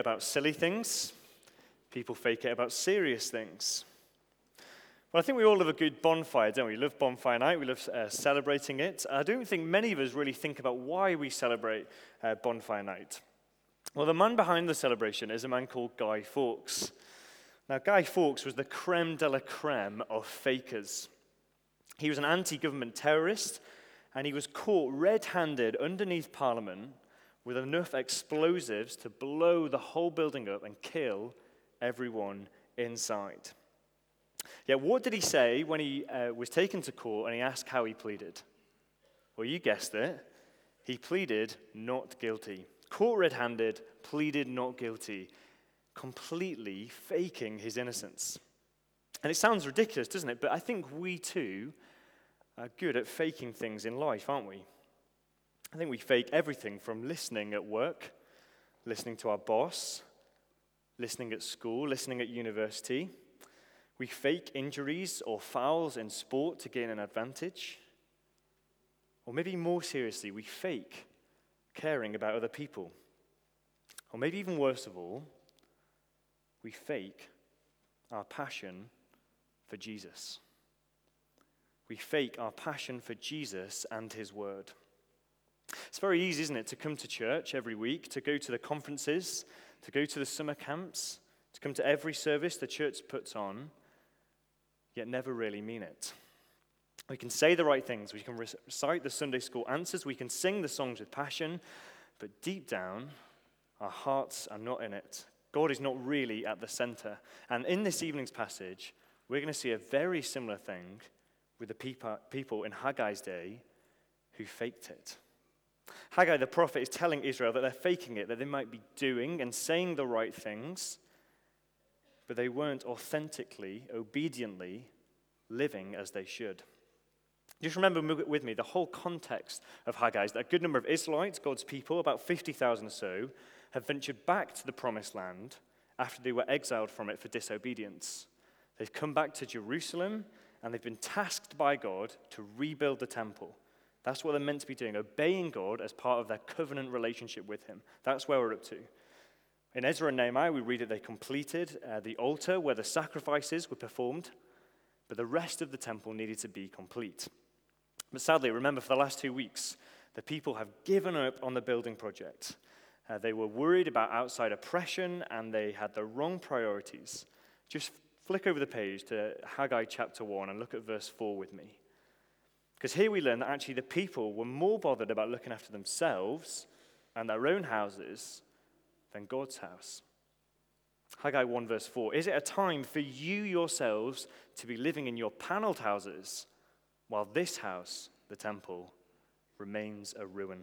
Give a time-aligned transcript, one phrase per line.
[0.00, 1.12] about silly things,
[1.90, 3.84] people fake it about serious things.
[5.12, 6.76] Well, I think we all love a good bonfire, don't we?
[6.76, 9.06] We love bonfire night, we love uh, celebrating it.
[9.10, 11.86] I don't think many of us really think about why we celebrate
[12.22, 13.20] uh, bonfire night.
[13.94, 16.92] Well, the man behind the celebration is a man called Guy Fawkes.
[17.68, 21.08] Now, Guy Fawkes was the creme de la creme of fakers.
[21.98, 23.60] He was an anti government terrorist,
[24.14, 26.90] and he was caught red handed underneath Parliament
[27.50, 31.34] with enough explosives to blow the whole building up and kill
[31.82, 32.46] everyone
[32.78, 33.50] inside.
[34.68, 37.66] Yet, what did he say when he uh, was taken to court and he asked
[37.66, 38.40] how he pleaded?
[39.36, 40.24] Well, you guessed it.
[40.84, 42.68] He pleaded not guilty.
[42.88, 45.28] Caught red handed, pleaded not guilty,
[45.92, 48.38] completely faking his innocence.
[49.24, 50.40] And it sounds ridiculous, doesn't it?
[50.40, 51.72] But I think we too
[52.56, 54.62] are good at faking things in life, aren't we?
[55.72, 58.12] I think we fake everything from listening at work,
[58.84, 60.02] listening to our boss,
[60.98, 63.08] listening at school, listening at university.
[63.98, 67.78] We fake injuries or fouls in sport to gain an advantage.
[69.26, 71.06] Or maybe more seriously, we fake
[71.74, 72.90] caring about other people.
[74.12, 75.22] Or maybe even worse of all,
[76.64, 77.30] we fake
[78.10, 78.86] our passion
[79.68, 80.40] for Jesus.
[81.88, 84.72] We fake our passion for Jesus and his word.
[85.88, 88.58] It's very easy, isn't it, to come to church every week, to go to the
[88.58, 89.44] conferences,
[89.82, 91.20] to go to the summer camps,
[91.54, 93.70] to come to every service the church puts on,
[94.94, 96.12] yet never really mean it.
[97.08, 100.28] We can say the right things, we can recite the Sunday school answers, we can
[100.28, 101.60] sing the songs with passion,
[102.18, 103.10] but deep down,
[103.80, 105.24] our hearts are not in it.
[105.52, 107.18] God is not really at the center.
[107.48, 108.94] And in this evening's passage,
[109.28, 111.00] we're going to see a very similar thing
[111.58, 113.62] with the people in Haggai's day
[114.32, 115.16] who faked it.
[116.10, 119.40] Haggai the prophet is telling Israel that they're faking it, that they might be doing
[119.40, 120.98] and saying the right things,
[122.26, 124.86] but they weren't authentically, obediently
[125.48, 126.62] living as they should.
[127.62, 130.86] Just remember with me the whole context of Haggai is that a good number of
[130.86, 133.30] Israelites, God's people, about 50,000 or so,
[133.72, 135.56] have ventured back to the promised land
[135.98, 138.26] after they were exiled from it for disobedience.
[138.78, 140.24] They've come back to Jerusalem
[140.62, 143.56] and they've been tasked by God to rebuild the temple.
[144.02, 147.46] That's what they're meant to be doing, obeying God as part of their covenant relationship
[147.46, 147.82] with Him.
[148.04, 148.78] That's where we're up to.
[149.74, 153.70] In Ezra and Nehemiah, we read that they completed uh, the altar where the sacrifices
[153.70, 154.30] were performed,
[155.08, 157.28] but the rest of the temple needed to be complete.
[158.12, 159.76] But sadly, remember, for the last two weeks,
[160.14, 162.56] the people have given up on the building project.
[163.08, 167.26] Uh, they were worried about outside oppression and they had the wrong priorities.
[167.68, 167.92] Just
[168.24, 171.79] flick over the page to Haggai chapter 1 and look at verse 4 with me.
[172.80, 176.66] Because here we learn that actually the people were more bothered about looking after themselves
[177.14, 178.40] and their own houses
[179.12, 180.00] than God's house.
[181.18, 184.26] Haggai 1, verse 4 Is it a time for you yourselves
[184.56, 186.46] to be living in your paneled houses
[187.08, 188.94] while this house, the temple,
[189.58, 190.60] remains a ruin?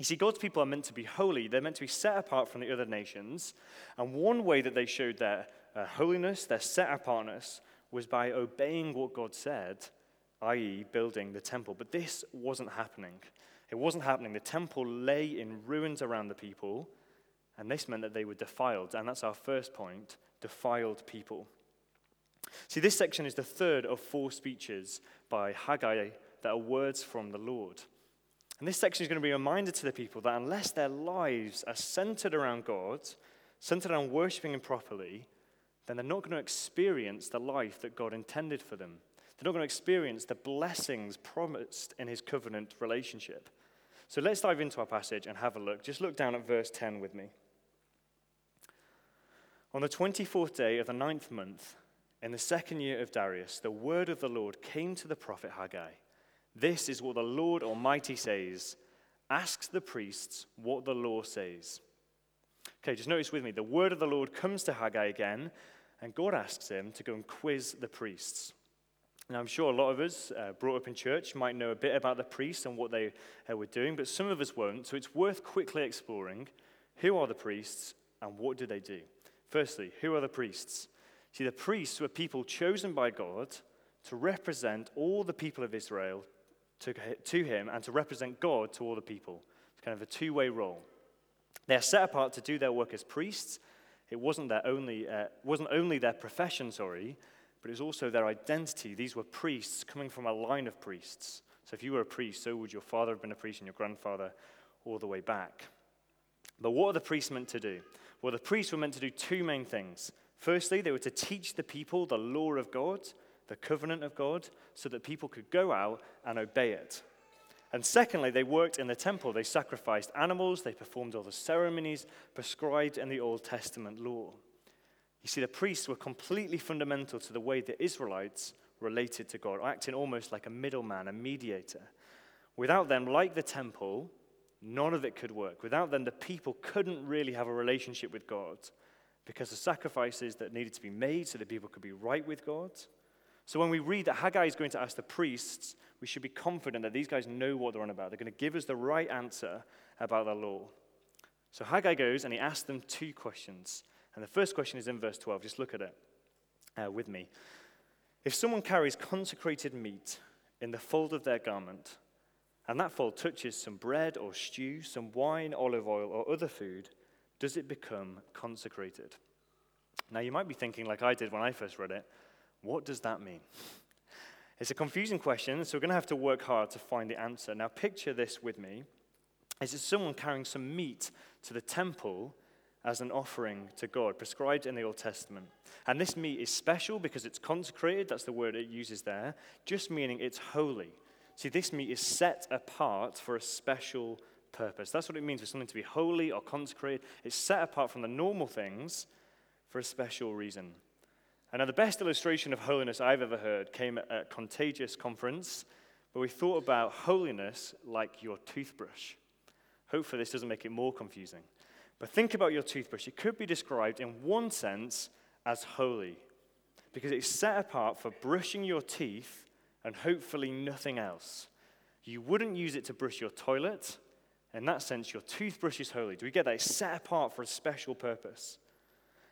[0.00, 1.46] You see, God's people are meant to be holy.
[1.46, 3.54] They're meant to be set apart from the other nations.
[3.96, 5.46] And one way that they showed their
[5.76, 7.60] uh, holiness, their set apartness,
[7.92, 9.86] was by obeying what God said
[10.42, 11.74] i.e., building the temple.
[11.76, 13.14] But this wasn't happening.
[13.70, 14.32] It wasn't happening.
[14.32, 16.88] The temple lay in ruins around the people,
[17.58, 18.94] and this meant that they were defiled.
[18.94, 21.46] And that's our first point defiled people.
[22.68, 26.10] See, this section is the third of four speeches by Haggai
[26.42, 27.80] that are words from the Lord.
[28.58, 30.88] And this section is going to be a reminder to the people that unless their
[30.88, 33.00] lives are centered around God,
[33.58, 35.26] centered around worshiping Him properly,
[35.86, 38.98] then they're not going to experience the life that God intended for them.
[39.36, 43.50] They're not going to experience the blessings promised in his covenant relationship.
[44.08, 45.82] So let's dive into our passage and have a look.
[45.82, 47.30] Just look down at verse 10 with me.
[49.74, 51.76] On the 24th day of the ninth month,
[52.22, 55.50] in the second year of Darius, the word of the Lord came to the prophet
[55.56, 55.90] Haggai.
[56.54, 58.76] This is what the Lord Almighty says
[59.28, 61.80] Ask the priests what the law says.
[62.82, 65.50] Okay, just notice with me the word of the Lord comes to Haggai again,
[66.00, 68.52] and God asks him to go and quiz the priests.
[69.28, 71.74] Now, I'm sure a lot of us uh, brought up in church might know a
[71.74, 73.12] bit about the priests and what they
[73.50, 74.86] uh, were doing, but some of us won't.
[74.86, 76.46] So it's worth quickly exploring
[76.96, 79.00] who are the priests and what do they do.
[79.50, 80.86] Firstly, who are the priests?
[81.32, 83.56] See, the priests were people chosen by God
[84.08, 86.24] to represent all the people of Israel
[86.80, 89.42] to, to him and to represent God to all the people.
[89.74, 90.84] It's kind of a two way role.
[91.66, 93.58] They're set apart to do their work as priests.
[94.08, 97.16] It wasn't, their only, uh, wasn't only their profession, sorry,
[97.62, 98.94] but it's also their identity.
[98.94, 101.42] These were priests coming from a line of priests.
[101.64, 103.66] So if you were a priest, so would your father have been a priest and
[103.66, 104.32] your grandfather
[104.84, 105.64] all the way back.
[106.60, 107.80] But what are the priests meant to do?
[108.22, 110.12] Well, the priests were meant to do two main things.
[110.38, 113.00] Firstly, they were to teach the people the law of God,
[113.48, 117.02] the covenant of God, so that people could go out and obey it.
[117.72, 119.32] And secondly, they worked in the temple.
[119.32, 124.32] They sacrificed animals, they performed all the ceremonies prescribed in the Old Testament law.
[125.26, 129.58] You see, the priests were completely fundamental to the way the Israelites related to God,
[129.60, 131.82] acting almost like a middleman, a mediator.
[132.56, 134.08] Without them, like the temple,
[134.62, 135.64] none of it could work.
[135.64, 138.58] Without them, the people couldn't really have a relationship with God
[139.24, 142.46] because the sacrifices that needed to be made so that people could be right with
[142.46, 142.70] God.
[143.46, 146.28] So when we read that Haggai is going to ask the priests, we should be
[146.28, 148.12] confident that these guys know what they're on about.
[148.12, 149.64] They're going to give us the right answer
[149.98, 150.68] about the law.
[151.50, 153.82] So Haggai goes and he asks them two questions.
[154.16, 155.42] And the first question is in verse 12.
[155.42, 155.94] Just look at it
[156.76, 157.28] uh, with me.
[158.24, 160.18] If someone carries consecrated meat
[160.60, 161.98] in the fold of their garment,
[162.66, 166.88] and that fold touches some bread or stew, some wine, olive oil, or other food,
[167.38, 169.14] does it become consecrated?
[170.10, 172.04] Now, you might be thinking, like I did when I first read it,
[172.62, 173.40] what does that mean?
[174.58, 177.20] It's a confusing question, so we're going to have to work hard to find the
[177.20, 177.54] answer.
[177.54, 178.84] Now, picture this with me.
[179.60, 181.10] This Is it someone carrying some meat
[181.42, 182.34] to the temple
[182.86, 185.46] as an offering to God, prescribed in the Old Testament?
[185.86, 189.34] And this meat is special because it's consecrated, that's the word it uses there,
[189.66, 190.94] just meaning it's holy.
[191.34, 194.20] See, this meat is set apart for a special
[194.52, 194.90] purpose.
[194.90, 197.02] That's what it means for something to be holy or consecrated.
[197.24, 199.06] It's set apart from the normal things
[199.68, 200.72] for a special reason.
[201.52, 205.64] And now, the best illustration of holiness I've ever heard came at a Contagious conference,
[206.12, 209.14] where we thought about holiness like your toothbrush.
[209.88, 211.42] Hopefully, this doesn't make it more confusing.
[211.98, 213.08] But think about your toothbrush.
[213.08, 215.10] It could be described in one sense
[215.44, 216.18] as holy,
[216.92, 219.44] because it's set apart for brushing your teeth
[219.84, 221.48] and hopefully nothing else.
[222.04, 223.98] You wouldn't use it to brush your toilet.
[224.54, 226.16] In that sense, your toothbrush is holy.
[226.16, 226.54] Do we get that?
[226.54, 228.58] It's set apart for a special purpose.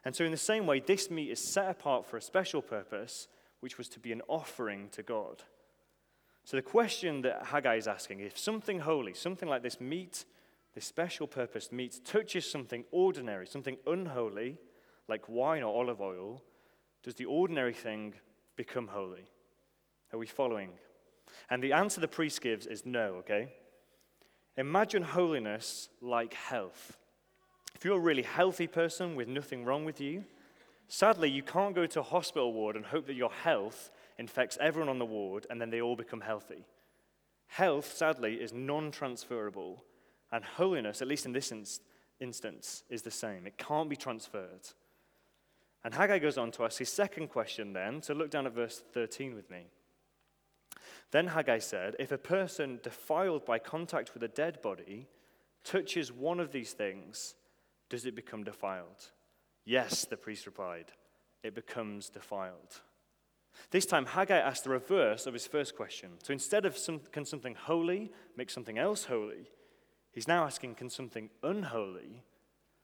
[0.05, 3.29] And so, in the same way, this meat is set apart for a special purpose,
[3.61, 5.43] which was to be an offering to God.
[6.45, 10.25] So, the question that Haggai is asking if something holy, something like this meat,
[10.75, 14.59] this special purpose meat, touches something ordinary, something unholy,
[15.09, 16.43] like wine or olive oil,
[17.03, 18.15] does the ordinary thing
[18.57, 19.29] become holy?
[20.13, 20.71] Are we following?
[21.51, 23.49] And the answer the priest gives is no, okay?
[24.57, 26.97] Imagine holiness like health.
[27.75, 30.25] If you're a really healthy person with nothing wrong with you,
[30.89, 34.89] sadly, you can't go to a hospital ward and hope that your health infects everyone
[34.89, 36.65] on the ward and then they all become healthy.
[37.49, 39.83] Health, sadly, is non transferable,
[40.33, 41.53] and holiness, at least in this
[42.21, 43.47] instance, is the same.
[43.47, 44.69] It can't be transferred.
[45.85, 48.83] And Haggai goes on to ask his second question then, so look down at verse
[48.93, 49.67] 13 with me.
[51.11, 55.09] Then Haggai said, If a person defiled by contact with a dead body
[55.63, 57.35] touches one of these things,
[57.89, 59.11] does it become defiled?
[59.65, 60.87] Yes, the priest replied,
[61.43, 62.81] it becomes defiled.
[63.71, 66.11] This time, Haggai asked the reverse of his first question.
[66.23, 69.49] So instead of some, can something holy make something else holy,
[70.15, 72.23] he's now asking, can something unholy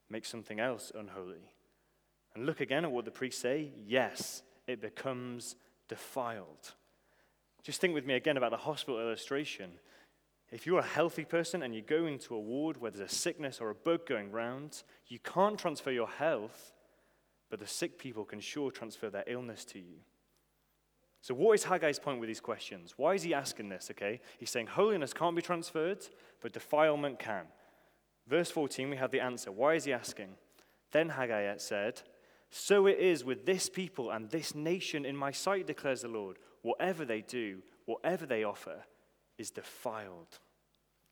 [0.08, 1.50] make something else unholy?
[2.34, 3.70] And look again at what the priests say.
[3.86, 5.56] Yes, it becomes
[5.88, 6.74] defiled.
[7.62, 9.70] Just think with me again about the hospital illustration.
[10.50, 13.60] If you're a healthy person and you go into a ward where there's a sickness
[13.60, 16.72] or a bug going round, you can't transfer your health,
[17.50, 19.98] but the sick people can sure transfer their illness to you.
[21.22, 22.94] So, what is Haggai's point with these questions?
[22.96, 23.90] Why is he asking this?
[23.90, 26.06] Okay, he's saying holiness can't be transferred,
[26.40, 27.44] but defilement can.
[28.26, 29.50] Verse 14, we have the answer.
[29.50, 30.36] Why is he asking?
[30.92, 32.02] Then Haggai said,
[32.48, 36.38] So it is with this people and this nation in my sight, declares the Lord.
[36.62, 38.84] Whatever they do, whatever they offer,
[39.36, 40.38] is defiled.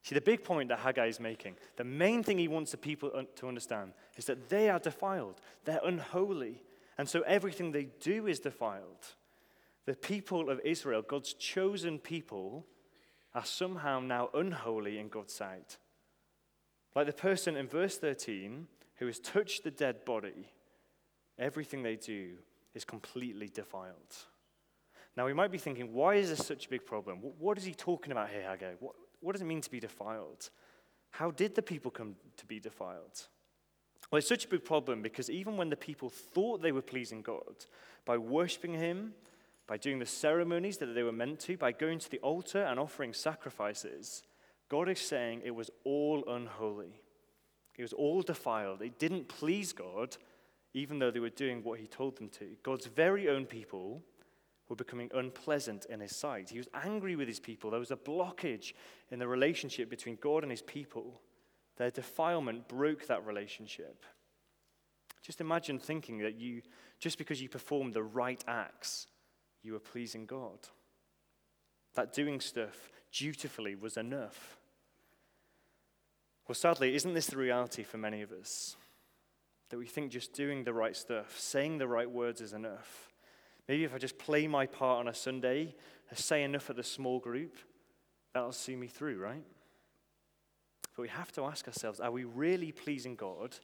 [0.03, 3.11] See, the big point that Haggai is making, the main thing he wants the people
[3.37, 5.41] to understand is that they are defiled.
[5.65, 6.63] They're unholy.
[6.97, 9.15] And so everything they do is defiled.
[9.89, 12.67] The people of Israel, God's chosen people,
[13.35, 15.79] are somehow now unholy in God's sight.
[16.95, 18.67] Like the person in verse 13
[18.97, 20.53] who has touched the dead body,
[21.39, 22.33] everything they do
[22.75, 24.15] is completely defiled.
[25.17, 27.21] Now, we might be thinking, why is this such a big problem?
[27.39, 28.75] What is he talking about here, Haggai?
[28.81, 30.51] What, what does it mean to be defiled?
[31.13, 33.27] How did the people come to be defiled?
[34.11, 37.23] Well, it's such a big problem because even when the people thought they were pleasing
[37.23, 37.65] God
[38.05, 39.15] by worshiping Him,
[39.69, 42.81] by doing the ceremonies that they were meant to, by going to the altar and
[42.81, 44.25] offering sacrifices,
[44.69, 47.03] God is saying it was all unholy.
[47.77, 48.83] It was all defiled.
[48.83, 50.17] It didn't please God,
[50.75, 52.57] even though they were doing what He told them to.
[52.65, 54.03] God's very own people
[54.69, 56.51] were becoming unpleasant in his sight.
[56.51, 57.71] He was angry with his people.
[57.71, 58.75] There was a blockage
[59.11, 61.21] in the relationship between God and his people.
[61.77, 64.05] Their defilement broke that relationship.
[65.23, 66.63] Just imagine thinking that you,
[67.01, 69.07] just because you performed the right acts,
[69.63, 70.59] you were pleasing God.
[71.95, 74.57] That doing stuff dutifully was enough.
[76.47, 78.77] Well, sadly, isn't this the reality for many of us?
[79.71, 83.13] That we think just doing the right stuff, saying the right words is enough.
[83.69, 85.75] Maybe if I just play my part on a Sunday,
[86.11, 87.57] I say enough at the small group,
[88.33, 89.45] that'll see me through, right?
[90.97, 93.57] But we have to ask ourselves are we really pleasing God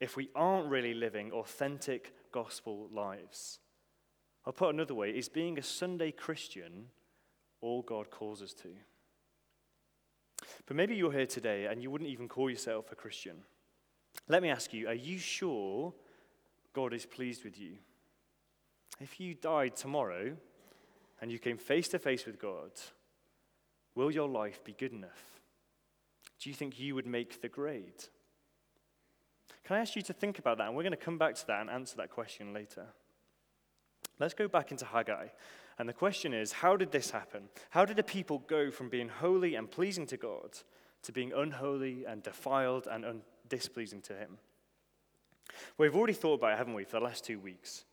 [0.00, 3.58] if we aren't really living authentic gospel lives?
[4.46, 6.86] I'll put another way is being a Sunday Christian
[7.60, 8.68] all God calls us to?
[10.66, 13.36] But maybe you're here today and you wouldn't even call yourself a Christian.
[14.28, 15.92] Let me ask you are you sure
[16.72, 17.76] God is pleased with you?
[19.00, 20.36] If you died tomorrow
[21.20, 22.70] and you came face to face with God,
[23.94, 25.40] will your life be good enough?
[26.40, 28.04] Do you think you would make the grade?
[29.64, 30.66] Can I ask you to think about that?
[30.66, 32.86] And we're going to come back to that and answer that question later.
[34.18, 35.28] Let's go back into Haggai.
[35.78, 37.48] And the question is how did this happen?
[37.70, 40.58] How did a people go from being holy and pleasing to God
[41.02, 44.38] to being unholy and defiled and un- displeasing to Him?
[45.78, 47.84] We've already thought about it, haven't we, for the last two weeks?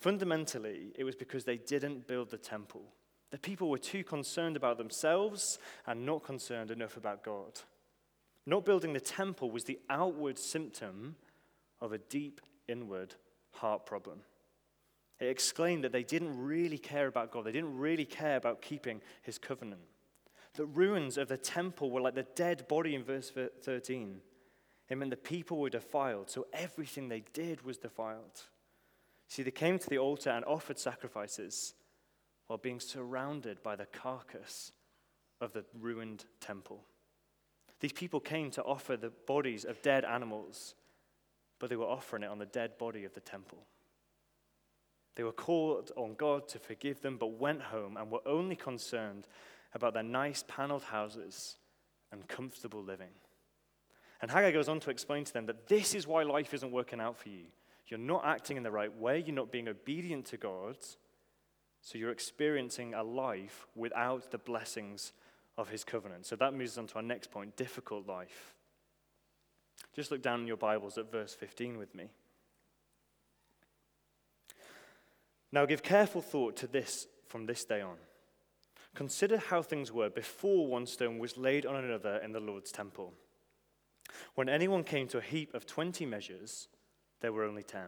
[0.00, 2.82] Fundamentally, it was because they didn't build the temple.
[3.30, 7.60] The people were too concerned about themselves and not concerned enough about God.
[8.46, 11.16] Not building the temple was the outward symptom
[11.80, 13.14] of a deep inward
[13.52, 14.20] heart problem.
[15.20, 19.00] It exclaimed that they didn't really care about God, they didn't really care about keeping
[19.22, 19.82] his covenant.
[20.54, 24.20] The ruins of the temple were like the dead body in verse 13.
[24.88, 28.42] It meant the people were defiled, so everything they did was defiled.
[29.28, 31.74] See, they came to the altar and offered sacrifices
[32.46, 34.72] while being surrounded by the carcass
[35.40, 36.84] of the ruined temple.
[37.80, 40.74] These people came to offer the bodies of dead animals,
[41.58, 43.66] but they were offering it on the dead body of the temple.
[45.16, 49.26] They were called on God to forgive them, but went home and were only concerned
[49.72, 51.56] about their nice paneled houses
[52.12, 53.10] and comfortable living.
[54.22, 57.00] And Haggai goes on to explain to them that this is why life isn't working
[57.00, 57.46] out for you.
[57.86, 60.76] You're not acting in the right way, you're not being obedient to God,
[61.82, 65.12] so you're experiencing a life without the blessings
[65.58, 66.24] of his covenant.
[66.24, 68.54] So that moves on to our next point difficult life.
[69.94, 72.08] Just look down in your Bibles at verse 15 with me.
[75.54, 77.94] Now give careful thought to this from this day on.
[78.96, 83.14] Consider how things were before one stone was laid on another in the Lord's temple.
[84.34, 86.66] When anyone came to a heap of 20 measures,
[87.20, 87.82] there were only 10.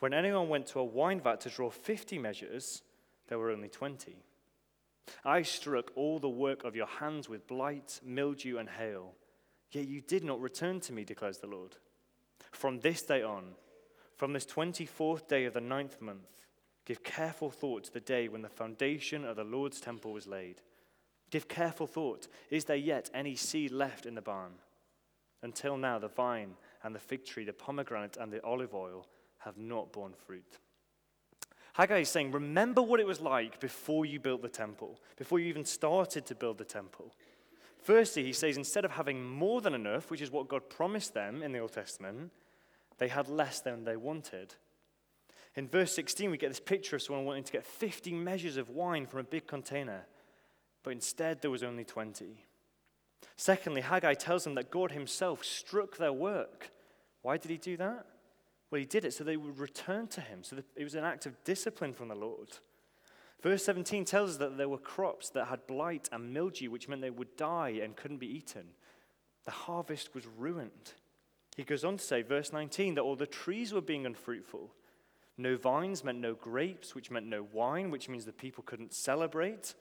[0.00, 2.82] When anyone went to a wine vat to draw 50 measures,
[3.28, 4.16] there were only 20.
[5.24, 9.14] I struck all the work of your hands with blight, mildew, and hail,
[9.70, 11.76] yet you did not return to me, declares the Lord.
[12.50, 13.52] From this day on,
[14.16, 16.47] from this 24th day of the ninth month,
[16.88, 20.62] Give careful thought to the day when the foundation of the Lord's temple was laid.
[21.30, 22.28] Give careful thought.
[22.48, 24.52] Is there yet any seed left in the barn?
[25.42, 29.06] Until now, the vine and the fig tree, the pomegranate and the olive oil
[29.40, 30.60] have not borne fruit.
[31.74, 35.46] Haggai is saying, Remember what it was like before you built the temple, before you
[35.48, 37.12] even started to build the temple.
[37.82, 41.42] Firstly, he says, instead of having more than enough, which is what God promised them
[41.42, 42.32] in the Old Testament,
[42.96, 44.54] they had less than they wanted.
[45.58, 48.70] In verse 16, we get this picture of someone wanting to get 50 measures of
[48.70, 50.06] wine from a big container,
[50.84, 52.44] but instead there was only 20.
[53.34, 56.70] Secondly, Haggai tells them that God himself struck their work.
[57.22, 58.06] Why did he do that?
[58.70, 60.44] Well, he did it so they would return to him.
[60.44, 62.50] So it was an act of discipline from the Lord.
[63.42, 67.02] Verse 17 tells us that there were crops that had blight and mildew, which meant
[67.02, 68.66] they would die and couldn't be eaten.
[69.44, 70.94] The harvest was ruined.
[71.56, 74.70] He goes on to say, verse 19, that all the trees were being unfruitful.
[75.38, 79.74] No vines meant no grapes, which meant no wine, which means the people couldn't celebrate.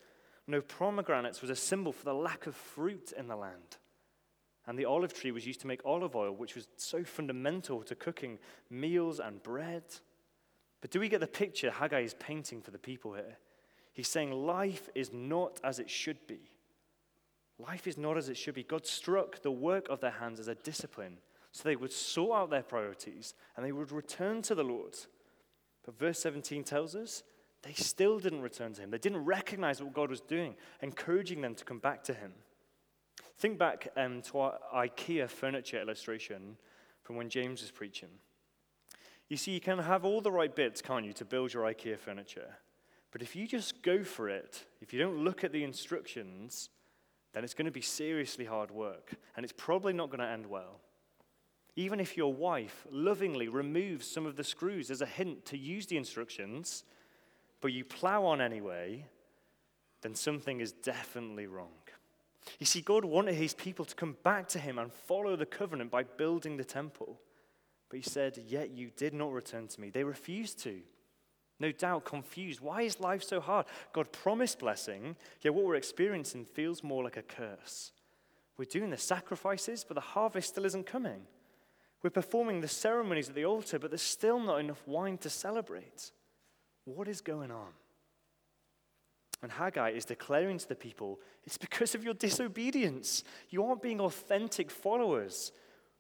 [0.46, 3.78] No pomegranates was a symbol for the lack of fruit in the land.
[4.68, 7.96] And the olive tree was used to make olive oil, which was so fundamental to
[7.96, 8.38] cooking
[8.70, 9.84] meals and bread.
[10.80, 13.38] But do we get the picture Haggai is painting for the people here?
[13.94, 16.52] He's saying life is not as it should be.
[17.58, 18.62] Life is not as it should be.
[18.62, 21.18] God struck the work of their hands as a discipline
[21.52, 24.96] so they would sort out their priorities and they would return to the Lord.
[25.88, 27.24] But verse 17 tells us
[27.64, 28.92] they still didn't return to him.
[28.92, 32.34] They didn't recognize what God was doing, encouraging them to come back to him.
[33.40, 36.58] Think back um, to our IKEA furniture illustration
[37.04, 38.10] from when James was preaching.
[39.30, 41.98] You see, you can have all the right bits, can't you, to build your IKEA
[41.98, 42.58] furniture.
[43.12, 46.70] But if you just go for it, if you don't look at the instructions,
[47.34, 49.14] then it's going to be seriously hard work.
[49.38, 50.82] And it's probably not going to end well.
[51.78, 55.86] Even if your wife lovingly removes some of the screws as a hint to use
[55.86, 56.84] the instructions,
[57.62, 59.06] but you plow on anyway,
[60.02, 61.70] then something is definitely wrong.
[62.60, 65.92] You see, God wanted his people to come back to him and follow the covenant
[65.92, 67.22] by building the temple.
[67.90, 69.92] But he said, Yet you did not return to me.
[69.92, 70.80] They refused to.
[71.60, 72.60] No doubt confused.
[72.60, 73.68] Why is life so hard?
[73.94, 77.92] God promised blessing, yet what we're experiencing feels more like a curse.
[78.58, 81.22] We're doing the sacrifices, but the harvest still isn't coming.
[82.04, 86.12] We're performing the ceremonies at the altar, but there's still not enough wine to celebrate.
[86.86, 87.70] What is going on?
[89.42, 93.24] And Haggai is declaring to the people, it's because of your disobedience.
[93.50, 95.52] You aren't being authentic followers.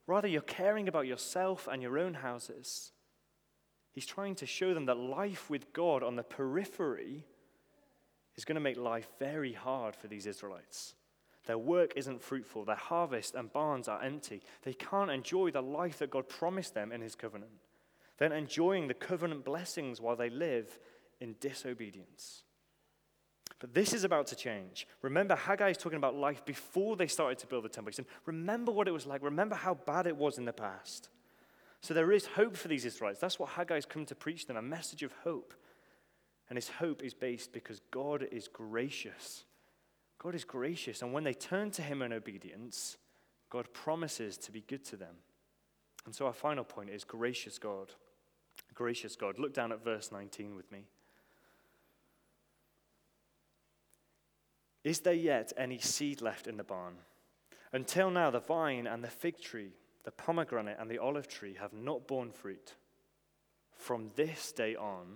[0.07, 2.91] Rather, you're caring about yourself and your own houses.
[3.93, 7.25] He's trying to show them that life with God on the periphery
[8.35, 10.95] is going to make life very hard for these Israelites.
[11.47, 14.43] Their work isn't fruitful, their harvest and barns are empty.
[14.63, 17.51] They can't enjoy the life that God promised them in His covenant.
[18.17, 20.77] They're enjoying the covenant blessings while they live
[21.21, 22.43] in disobedience.
[23.59, 24.87] But this is about to change.
[25.01, 27.91] Remember, Haggai is talking about life before they started to build the temple.
[27.91, 29.23] He said, Remember what it was like.
[29.23, 31.09] Remember how bad it was in the past.
[31.79, 33.19] So there is hope for these Israelites.
[33.19, 35.53] That's what Haggai's come to preach them a message of hope.
[36.49, 39.45] And his hope is based because God is gracious.
[40.27, 41.01] God is gracious.
[41.03, 42.97] And when they turn to him in obedience,
[43.49, 45.15] God promises to be good to them.
[46.05, 47.93] And so our final point is gracious God.
[48.73, 49.39] Gracious God.
[49.39, 50.83] Look down at verse 19 with me.
[54.83, 56.95] Is there yet any seed left in the barn?
[57.71, 59.71] Until now, the vine and the fig tree,
[60.03, 62.73] the pomegranate and the olive tree have not borne fruit.
[63.77, 65.07] From this day on,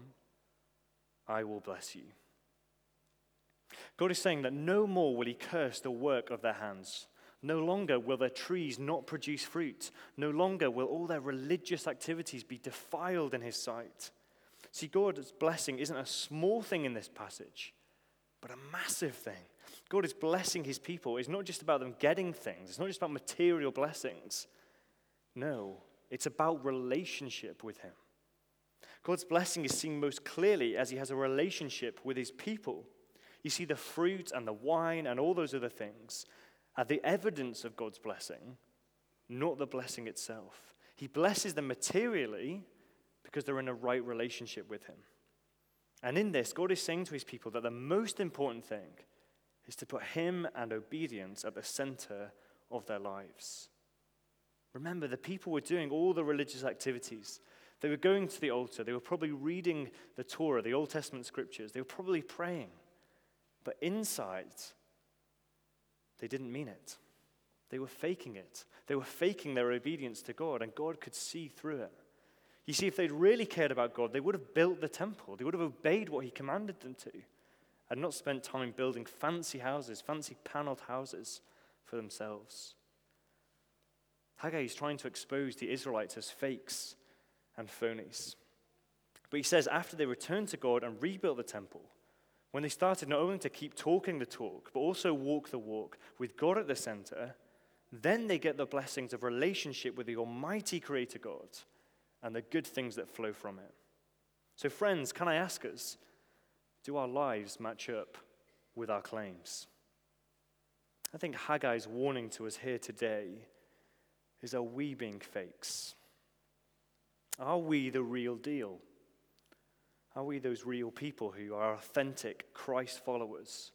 [1.27, 2.03] I will bless you.
[3.97, 7.07] God is saying that no more will He curse the work of their hands.
[7.43, 9.91] No longer will their trees not produce fruit.
[10.17, 14.11] No longer will all their religious activities be defiled in His sight.
[14.71, 17.73] See, God's blessing isn't a small thing in this passage,
[18.39, 19.43] but a massive thing.
[19.89, 21.17] God is blessing his people.
[21.17, 24.47] It's not just about them getting things, it's not just about material blessings.
[25.35, 25.77] No,
[26.09, 27.91] it's about relationship with him.
[29.03, 32.85] God's blessing is seen most clearly as he has a relationship with his people.
[33.43, 36.25] You see, the fruit and the wine and all those other things
[36.77, 38.57] are the evidence of God's blessing,
[39.27, 40.75] not the blessing itself.
[40.95, 42.63] He blesses them materially
[43.23, 44.97] because they're in a right relationship with him.
[46.03, 48.89] And in this, God is saying to his people that the most important thing
[49.67, 52.31] is to put Him and obedience at the center
[52.69, 53.69] of their lives.
[54.73, 57.39] Remember, the people were doing all the religious activities.
[57.81, 58.83] They were going to the altar.
[58.83, 61.71] They were probably reading the Torah, the Old Testament scriptures.
[61.71, 62.69] They were probably praying.
[63.63, 64.53] But inside,
[66.19, 66.97] they didn't mean it.
[67.69, 68.65] They were faking it.
[68.87, 72.03] They were faking their obedience to God, and God could see through it.
[72.65, 75.43] You see, if they'd really cared about God, they would have built the temple, they
[75.43, 77.11] would have obeyed what He commanded them to
[77.89, 81.41] and not spent time building fancy houses, fancy paneled houses
[81.83, 82.75] for themselves.
[84.37, 86.95] Haggai is trying to expose the Israelites as fakes
[87.57, 88.35] and phonies.
[89.29, 91.81] But he says after they returned to God and rebuilt the temple,
[92.51, 95.97] when they started not only to keep talking the talk, but also walk the walk
[96.19, 97.35] with God at the center,
[97.91, 101.47] then they get the blessings of relationship with the Almighty Creator God
[102.23, 103.73] and the good things that flow from it.
[104.55, 105.97] So, friends, can I ask us,
[106.83, 108.17] do our lives match up
[108.75, 109.67] with our claims?
[111.13, 113.47] I think Haggai's warning to us here today
[114.41, 115.95] is are we being fakes?
[117.39, 118.77] Are we the real deal?
[120.15, 123.71] Are we those real people who are authentic Christ followers?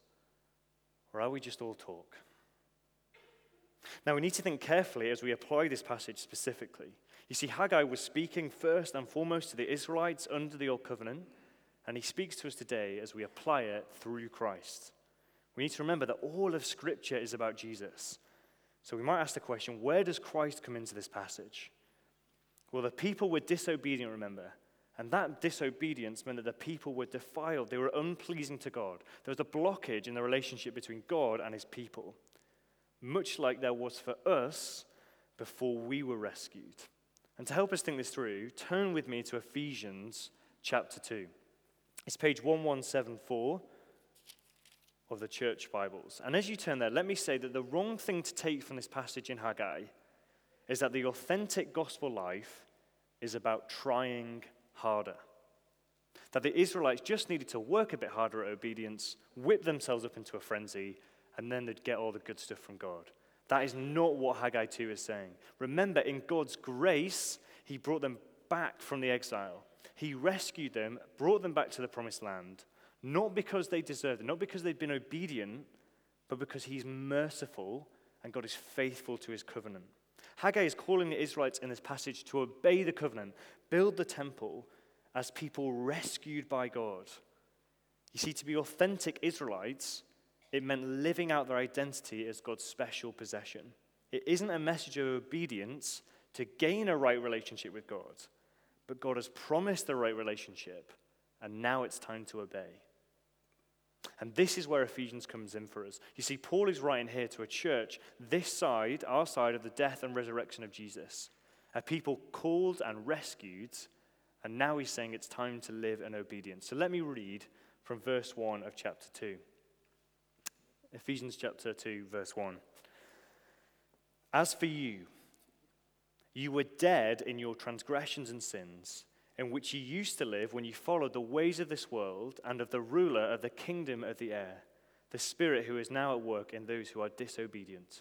[1.13, 2.17] Or are we just all talk?
[4.05, 6.99] Now, we need to think carefully as we apply this passage specifically.
[7.29, 11.23] You see, Haggai was speaking first and foremost to the Israelites under the Old Covenant,
[11.87, 14.93] and he speaks to us today as we apply it through Christ.
[15.57, 18.19] We need to remember that all of Scripture is about Jesus.
[18.83, 21.73] So we might ask the question where does Christ come into this passage?
[22.73, 24.53] Well, the people were disobedient, remember.
[24.99, 27.71] And that disobedience meant that the people were defiled.
[27.71, 29.05] They were unpleasing to God.
[29.25, 32.15] There was a blockage in the relationship between God and his people,
[33.03, 34.87] much like there was for us
[35.37, 36.77] before we were rescued.
[37.37, 40.31] And to help us think this through, turn with me to Ephesians
[40.63, 41.27] chapter 2.
[42.07, 43.61] It's page 1174
[45.11, 46.23] of the church Bibles.
[46.25, 48.77] And as you turn there, let me say that the wrong thing to take from
[48.77, 49.83] this passage in Haggai
[50.69, 52.65] is that the authentic gospel life
[53.21, 54.43] is about trying
[54.77, 55.17] harder.
[56.33, 60.17] That the Israelites just needed to work a bit harder at obedience, whip themselves up
[60.17, 60.99] into a frenzy,
[61.37, 63.11] and then they'd get all the good stuff from God.
[63.49, 65.31] That is not what Haggai 2 is saying.
[65.59, 69.65] Remember, in God's grace, He brought them back from the exile.
[69.95, 72.65] He rescued them, brought them back to the promised land,
[73.03, 75.65] not because they deserved it, not because they'd been obedient,
[76.29, 77.89] but because He's merciful
[78.25, 79.85] and God is faithful to His covenant.
[80.37, 83.35] Haggai is calling the Israelites in this passage to obey the covenant,
[83.71, 84.67] build the temple
[85.15, 87.11] as people rescued by God.
[88.13, 90.03] You see, to be authentic Israelites,
[90.53, 93.73] it meant living out their identity as God's special possession.
[94.13, 96.03] It isn't a message of obedience
[96.35, 98.25] to gain a right relationship with God,
[98.87, 100.93] but God has promised the right relationship,
[101.43, 102.81] and now it's time to obey.
[104.21, 105.99] And this is where Ephesians comes in for us.
[106.15, 109.71] You see, Paul is writing here to a church this side, our side of the
[109.71, 111.31] death and resurrection of Jesus,
[111.77, 113.77] a people called and rescued,
[114.43, 116.67] and now he's saying it's time to live in obedience.
[116.67, 117.45] So let me read
[117.83, 119.37] from verse 1 of chapter 2.
[120.95, 122.57] Ephesians chapter 2, verse 1.
[124.33, 125.01] As for you,
[126.33, 129.05] you were dead in your transgressions and sins
[129.37, 132.63] in which you used to live when you followed the ways of this world and
[132.63, 134.63] of the ruler of the kingdom of the air,
[135.11, 138.01] the Spirit who is now at work in those who are disobedient.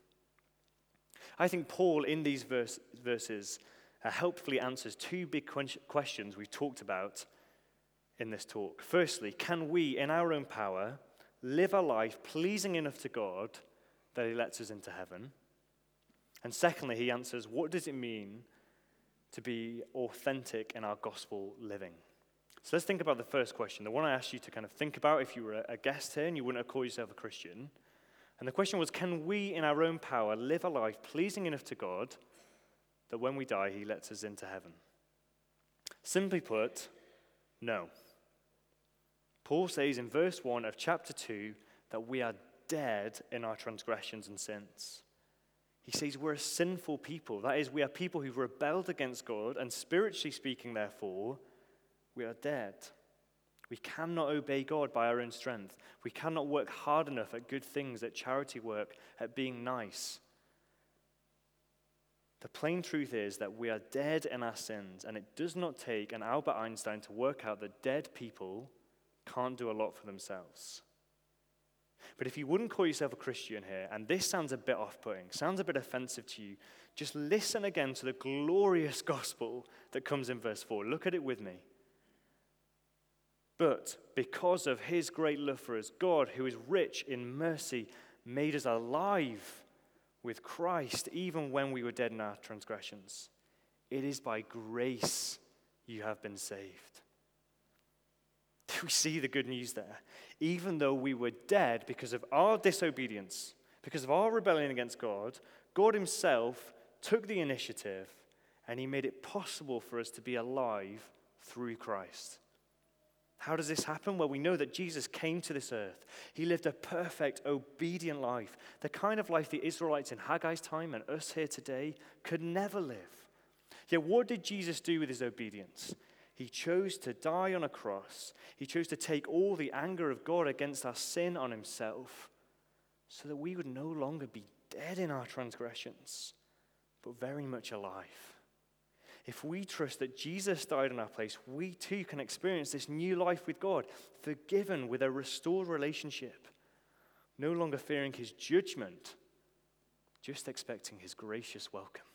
[1.39, 3.59] I think Paul, in these verse, verses,
[4.03, 5.49] uh, helpfully answers two big
[5.87, 7.25] questions we've talked about
[8.19, 8.81] in this talk.
[8.81, 10.99] Firstly, can we, in our own power,
[11.41, 13.59] live a life pleasing enough to God
[14.13, 15.31] that He lets us into heaven?
[16.43, 18.43] And secondly, he answers, what does it mean
[19.31, 21.93] to be authentic in our gospel living?
[22.63, 24.71] So let's think about the first question, the one I asked you to kind of
[24.71, 27.15] think about if you were a guest here and you wouldn't have called yourself a
[27.15, 27.69] Christian.
[28.41, 31.63] And the question was can we, in our own power, live a life pleasing enough
[31.65, 32.15] to God
[33.11, 34.73] that when we die, He lets us into heaven?
[36.01, 36.89] Simply put,
[37.61, 37.89] no.
[39.43, 41.53] Paul says in verse 1 of chapter 2
[41.91, 42.33] that we are
[42.67, 45.03] dead in our transgressions and sins.
[45.83, 47.41] He says we're a sinful people.
[47.41, 51.37] That is, we are people who've rebelled against God, and spiritually speaking, therefore,
[52.15, 52.73] we are dead.
[53.71, 55.77] We cannot obey God by our own strength.
[56.03, 60.19] We cannot work hard enough at good things, at charity work, at being nice.
[62.41, 65.77] The plain truth is that we are dead in our sins, and it does not
[65.77, 68.69] take an Albert Einstein to work out that dead people
[69.25, 70.81] can't do a lot for themselves.
[72.17, 74.99] But if you wouldn't call yourself a Christian here, and this sounds a bit off
[74.99, 76.57] putting, sounds a bit offensive to you,
[76.93, 80.85] just listen again to the glorious gospel that comes in verse 4.
[80.85, 81.61] Look at it with me.
[83.61, 87.89] But because of his great love for us, God, who is rich in mercy,
[88.25, 89.63] made us alive
[90.23, 93.29] with Christ even when we were dead in our transgressions.
[93.91, 95.37] It is by grace
[95.85, 97.01] you have been saved.
[98.69, 99.99] Do we see the good news there?
[100.39, 105.37] Even though we were dead because of our disobedience, because of our rebellion against God,
[105.75, 108.09] God Himself took the initiative
[108.67, 111.07] and He made it possible for us to be alive
[111.43, 112.39] through Christ.
[113.41, 114.19] How does this happen?
[114.19, 116.05] Well, we know that Jesus came to this earth.
[116.35, 120.93] He lived a perfect, obedient life, the kind of life the Israelites in Haggai's time
[120.93, 123.25] and us here today could never live.
[123.89, 125.95] Yet, what did Jesus do with his obedience?
[126.35, 128.35] He chose to die on a cross.
[128.57, 132.29] He chose to take all the anger of God against our sin on himself
[133.07, 136.35] so that we would no longer be dead in our transgressions,
[137.01, 138.05] but very much alive.
[139.25, 143.15] If we trust that Jesus died in our place, we too can experience this new
[143.15, 143.85] life with God,
[144.21, 146.47] forgiven with a restored relationship,
[147.37, 149.15] no longer fearing his judgment,
[150.21, 152.05] just expecting his gracious welcome.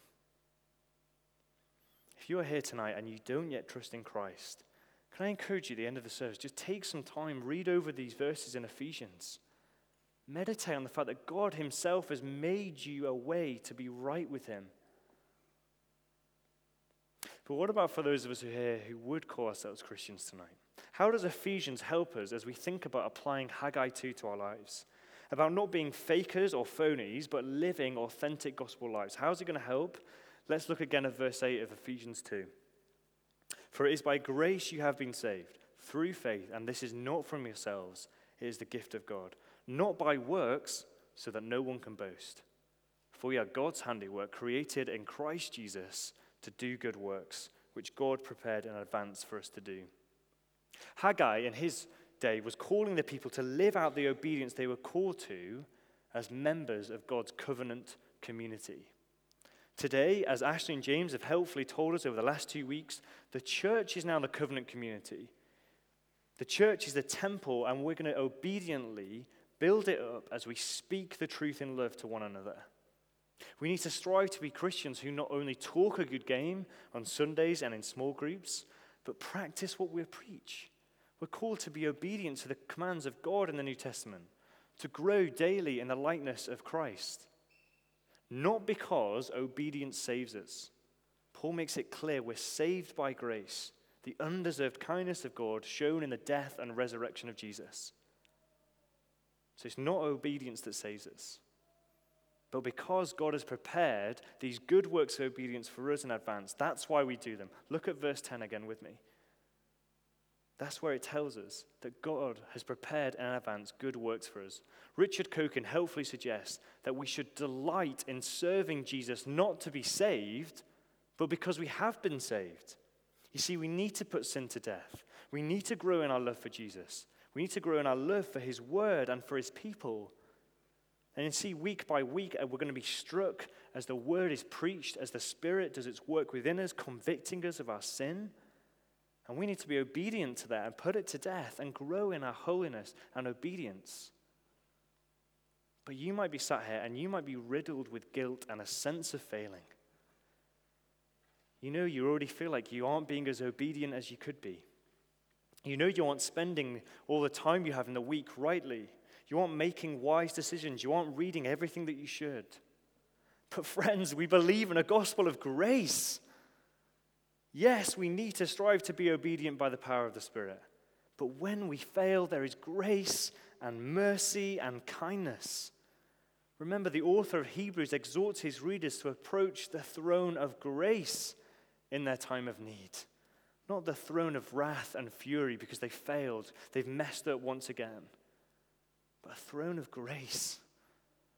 [2.18, 4.64] If you are here tonight and you don't yet trust in Christ,
[5.16, 7.68] can I encourage you at the end of the service, just take some time, read
[7.68, 9.38] over these verses in Ephesians.
[10.26, 14.28] Meditate on the fact that God Himself has made you a way to be right
[14.28, 14.64] with Him
[17.46, 20.56] But what about for those of us who here who would call ourselves Christians tonight?
[20.92, 24.84] How does Ephesians help us as we think about applying Haggai 2 to our lives?
[25.30, 29.14] About not being fakers or phonies, but living authentic gospel lives.
[29.14, 29.98] How is it going to help?
[30.48, 32.46] Let's look again at verse 8 of Ephesians 2.
[33.70, 37.26] For it is by grace you have been saved, through faith, and this is not
[37.26, 38.08] from yourselves,
[38.40, 42.42] it is the gift of God, not by works, so that no one can boast.
[43.12, 46.12] For we are God's handiwork, created in Christ Jesus
[46.46, 49.82] to do good works, which God prepared in advance for us to do.
[50.96, 51.88] Haggai, in his
[52.20, 55.64] day, was calling the people to live out the obedience they were called to
[56.14, 58.86] as members of God's covenant community.
[59.76, 63.40] Today, as Ashley and James have helpfully told us over the last two weeks, the
[63.40, 65.28] church is now the covenant community.
[66.38, 69.26] The church is the temple, and we're going to obediently
[69.58, 72.56] build it up as we speak the truth in love to one another.
[73.60, 77.04] We need to strive to be Christians who not only talk a good game on
[77.04, 78.64] Sundays and in small groups,
[79.04, 80.70] but practice what we preach.
[81.20, 84.24] We're called to be obedient to the commands of God in the New Testament,
[84.80, 87.26] to grow daily in the likeness of Christ
[88.30, 90.70] not because obedience saves us.
[91.32, 93.72] Paul makes it clear we're saved by grace,
[94.02, 97.92] the undeserved kindness of God shown in the death and resurrection of Jesus.
[99.56, 101.38] So it's not obedience that saves us.
[102.56, 106.88] But because God has prepared these good works of obedience for us in advance, that's
[106.88, 107.50] why we do them.
[107.68, 108.92] Look at verse 10 again with me.
[110.56, 114.62] That's where it tells us that God has prepared in advance good works for us.
[114.96, 120.62] Richard Coekin helpfully suggests that we should delight in serving Jesus not to be saved,
[121.18, 122.76] but because we have been saved.
[123.34, 125.04] You see, we need to put sin to death.
[125.30, 127.04] We need to grow in our love for Jesus.
[127.34, 130.10] We need to grow in our love for his word and for his people.
[131.16, 134.32] And you see, week by week, uh, we're going to be struck as the word
[134.32, 138.30] is preached, as the Spirit does its work within us, convicting us of our sin
[139.28, 142.12] and we need to be obedient to that and put it to death and grow
[142.12, 144.10] in our holiness and obedience.
[145.84, 148.66] But you might be sat here and you might be riddled with guilt and a
[148.66, 149.62] sense of failing.
[151.60, 154.62] You know, you already feel like you aren't being as obedient as you could be.
[155.64, 158.90] You know, you aren't spending all the time you have in the week rightly.
[159.28, 160.82] You aren't making wise decisions.
[160.82, 162.46] You aren't reading everything that you should.
[163.50, 166.20] But, friends, we believe in a gospel of grace.
[167.52, 170.60] Yes, we need to strive to be obedient by the power of the Spirit.
[171.16, 175.72] But when we fail, there is grace and mercy and kindness.
[176.58, 181.34] Remember, the author of Hebrews exhorts his readers to approach the throne of grace
[181.90, 182.90] in their time of need,
[183.68, 188.02] not the throne of wrath and fury because they failed, they've messed up once again,
[189.26, 190.58] but a throne of grace,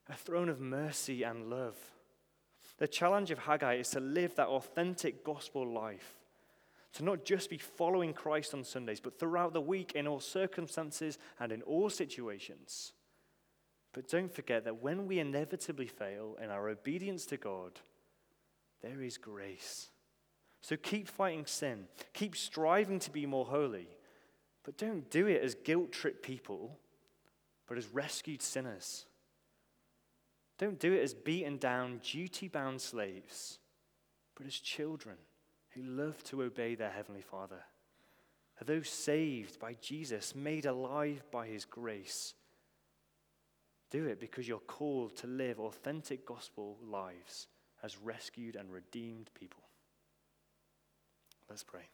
[0.08, 1.76] a throne of mercy and love.
[2.78, 6.14] The challenge of Haggai is to live that authentic gospel life.
[6.94, 11.18] To not just be following Christ on Sundays, but throughout the week in all circumstances
[11.38, 12.92] and in all situations.
[13.92, 17.72] But don't forget that when we inevitably fail in our obedience to God,
[18.82, 19.88] there is grace.
[20.60, 23.88] So keep fighting sin, keep striving to be more holy,
[24.64, 26.78] but don't do it as guilt trip people,
[27.68, 29.04] but as rescued sinners.
[30.58, 33.58] Don't do it as beaten down, duty bound slaves,
[34.34, 35.16] but as children
[35.70, 37.62] who love to obey their Heavenly Father.
[38.60, 42.34] Are those saved by Jesus, made alive by His grace?
[43.90, 47.46] Do it because you're called to live authentic gospel lives
[47.82, 49.62] as rescued and redeemed people.
[51.48, 51.88] Let's pray.